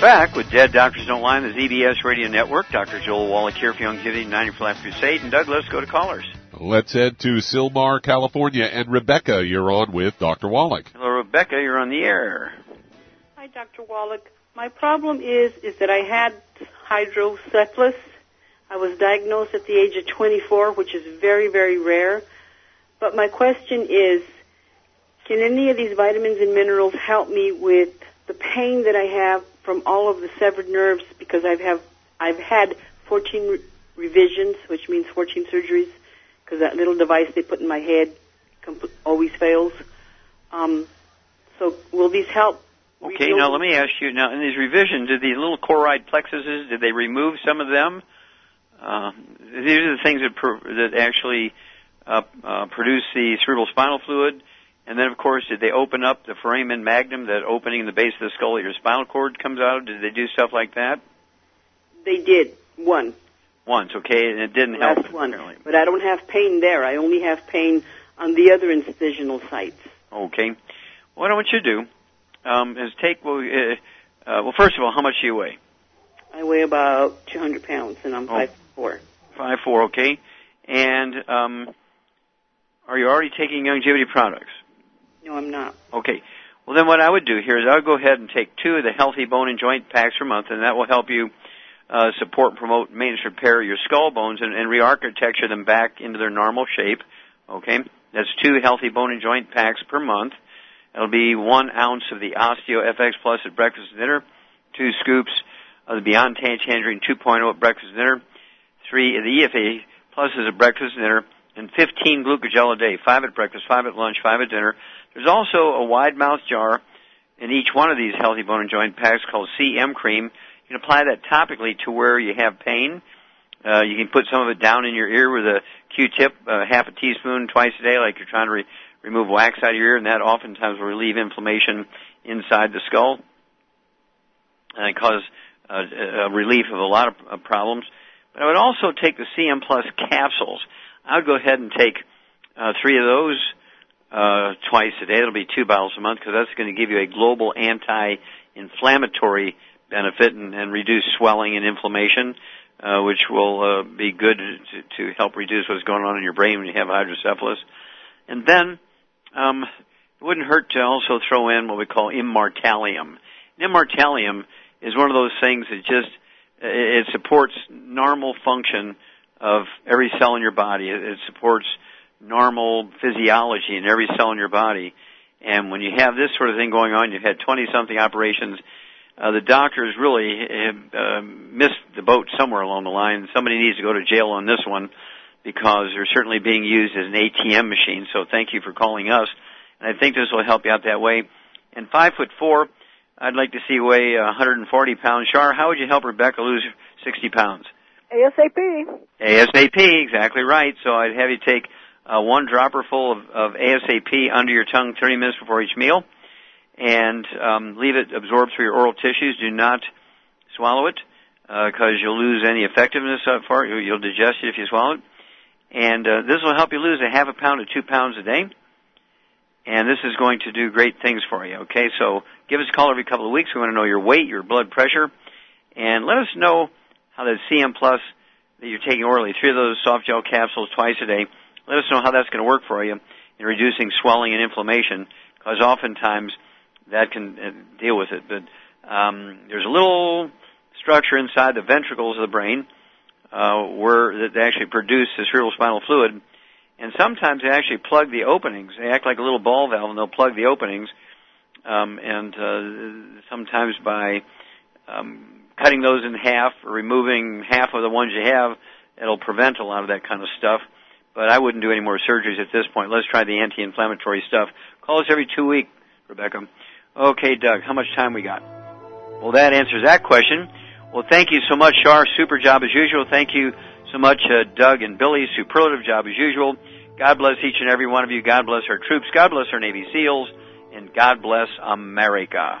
[0.00, 2.68] back with Dead Doctors Don't Lie on the ZBS Radio Network.
[2.70, 3.00] Dr.
[3.00, 5.22] Joel Wallach here for Youngevity 90 for Life Crusade.
[5.22, 6.24] And Doug, let's go to callers.
[6.52, 8.64] Let's head to Sylmar, California.
[8.64, 10.48] And Rebecca, you're on with Dr.
[10.48, 10.90] Wallach.
[10.92, 11.56] Hello, Rebecca.
[11.56, 12.52] You're on the air.
[13.36, 13.84] Hi, Dr.
[13.84, 14.30] Wallach.
[14.54, 16.34] My problem is is that I had
[16.84, 17.94] hydrocephalus.
[18.68, 22.22] I was diagnosed at the age of 24, which is very, very rare.
[23.00, 24.22] But my question is,
[25.24, 27.94] can any of these vitamins and minerals help me with
[28.26, 31.82] the pain that I have from all of the severed nerves because I've have
[32.18, 33.60] I've had 14 re-
[33.96, 35.90] revisions, which means 14 surgeries,
[36.44, 38.12] because that little device they put in my head
[38.62, 39.72] compl- always fails.
[40.52, 40.86] Um,
[41.58, 42.62] so will these help?
[43.02, 46.70] Okay, now let me ask you, now in these revisions, did the little choroid plexuses,
[46.70, 48.02] did they remove some of them?
[48.80, 49.10] Uh,
[49.40, 50.32] these are the things that,
[50.64, 51.52] that actually
[52.06, 54.42] uh, uh, produce the cerebral spinal fluid.
[54.88, 57.92] And then, of course, did they open up the foramen magnum, that opening in the
[57.92, 59.86] base of the skull that your spinal cord comes out of?
[59.86, 61.00] Did they do stuff like that?
[62.04, 63.14] They did one.
[63.66, 65.12] Once, okay, and it didn't Last help.
[65.12, 65.34] one.
[65.34, 65.56] apparently.
[65.64, 66.84] But I don't have pain there.
[66.84, 67.82] I only have pain
[68.16, 69.80] on the other incisional sites.
[70.12, 70.52] Okay.
[71.16, 71.86] What I want you to do
[72.48, 75.58] um, is take, well, uh, uh, well, first of all, how much do you weigh?
[76.32, 78.34] I weigh about 200 pounds, and I'm Oh.
[78.34, 79.00] five four.
[79.36, 80.20] Five four, okay.
[80.68, 81.68] And um,
[82.86, 84.50] are you already taking Youngevity products?
[85.26, 85.74] No, I'm not.
[85.92, 86.22] Okay.
[86.66, 88.76] Well, then what I would do here is I would go ahead and take two
[88.76, 91.30] of the healthy bone and joint packs per month, and that will help you
[91.90, 96.18] uh, support and promote maintenance repair your skull bones and, and re-architecture them back into
[96.18, 97.00] their normal shape.
[97.50, 97.78] Okay.
[98.14, 100.32] That's two healthy bone and joint packs per month.
[100.94, 104.24] It'll be one ounce of the Osteo FX Plus at breakfast and dinner,
[104.78, 105.32] two scoops
[105.88, 108.22] of the Beyond Tangy Tangerine 2.0 at breakfast and dinner,
[108.88, 109.80] three of the EFA
[110.16, 111.24] Pluses at breakfast and dinner,
[111.56, 114.74] and 15 glucogel a day, five at breakfast, five at lunch, five at dinner.
[115.14, 116.82] There's also a wide mouth jar
[117.38, 120.24] in each one of these healthy bone and joint packs called CM cream.
[120.24, 123.02] You can apply that topically to where you have pain.
[123.64, 125.60] Uh, you can put some of it down in your ear with a
[125.94, 128.66] Q-tip, uh, half a teaspoon twice a day, like you're trying to re-
[129.02, 131.86] remove wax out of your ear, and that oftentimes will relieve inflammation
[132.24, 133.18] inside the skull
[134.76, 135.22] and cause
[135.70, 137.84] uh, a relief of a lot of uh, problems.
[138.34, 140.60] But I would also take the CM Plus capsules.
[140.62, 141.98] I would go ahead and take
[142.56, 143.40] uh, three of those
[144.10, 145.18] uh, twice a day.
[145.18, 149.54] It'll be two bottles a month because that's going to give you a global anti-inflammatory
[149.90, 152.34] benefit and, and reduce swelling and inflammation,
[152.80, 156.32] uh, which will uh, be good to, to help reduce what's going on in your
[156.32, 157.58] brain when you have hydrocephalus.
[158.28, 158.80] And then
[159.36, 159.64] um,
[160.20, 163.18] it wouldn't hurt to also throw in what we call immortalium.
[163.60, 164.44] Immortalium
[164.82, 166.10] is one of those things that just
[166.58, 168.96] it supports normal function
[169.40, 170.88] of every cell in your body.
[170.88, 171.66] It supports
[172.20, 174.94] normal physiology in every cell in your body.
[175.40, 178.58] And when you have this sort of thing going on, you've had 20 something operations,
[179.18, 183.28] uh, the doctors really have uh, missed the boat somewhere along the line.
[183.34, 184.90] Somebody needs to go to jail on this one
[185.42, 188.06] because they're certainly being used as an ATM machine.
[188.12, 189.28] So thank you for calling us.
[189.80, 191.22] And I think this will help you out that way.
[191.72, 192.68] And five foot four,
[193.16, 195.28] I'd like to see weigh 140 pounds.
[195.32, 196.64] Char, how would you help Rebecca lose
[197.04, 197.64] 60 pounds?
[198.12, 198.84] ASAP.
[199.20, 200.74] ASAP, exactly right.
[200.84, 201.68] So I'd have you take
[202.06, 206.04] uh, one dropper full of, of ASAP under your tongue 30 minutes before each meal,
[206.78, 209.36] and um, leave it absorbed through your oral tissues.
[209.40, 209.80] Do not
[210.56, 210.98] swallow it
[211.42, 213.84] because uh, you'll lose any effectiveness for it.
[213.84, 215.00] You'll digest it if you swallow it.
[215.70, 218.22] And uh, this will help you lose a half a pound to two pounds a
[218.22, 218.44] day.
[219.66, 221.56] And this is going to do great things for you.
[221.66, 223.50] Okay, so give us a call every couple of weeks.
[223.52, 225.10] We want to know your weight, your blood pressure,
[225.74, 226.68] and let us know
[227.16, 228.00] how the CM Plus
[228.60, 231.26] that you're taking orally, three of those soft gel capsules twice a day,
[231.66, 233.00] let us know how that's going to work for you
[233.38, 235.06] in reducing swelling and inflammation,
[235.38, 236.32] because oftentimes
[236.90, 238.22] that can uh, deal with it.
[238.28, 240.30] But um, there's a little
[240.80, 242.66] structure inside the ventricles of the brain
[243.32, 246.20] uh, where that actually produce the cerebral spinal fluid,
[246.78, 248.72] and sometimes they actually plug the openings.
[248.78, 250.88] They act like a little ball valve, and they'll plug the openings.
[251.64, 254.22] Um, and uh, sometimes by
[254.86, 258.56] um, cutting those in half or removing half of the ones you have,
[259.00, 260.60] it'll prevent a lot of that kind of stuff.
[261.14, 262.90] But I wouldn't do any more surgeries at this point.
[262.90, 264.48] Let's try the anti-inflammatory stuff.
[264.82, 265.70] Call us every two weeks,
[266.08, 266.40] Rebecca.
[266.94, 268.42] Okay, Doug, how much time we got?
[269.22, 270.48] Well, that answers that question.
[270.92, 272.04] Well, thank you so much, Shar.
[272.16, 273.06] Super job as usual.
[273.08, 273.52] Thank you
[273.92, 275.26] so much, uh, Doug and Billy.
[275.36, 276.56] Superlative job as usual.
[276.98, 278.22] God bless each and every one of you.
[278.22, 279.06] God bless our troops.
[279.12, 280.28] God bless our Navy SEALs.
[280.74, 282.60] And God bless America.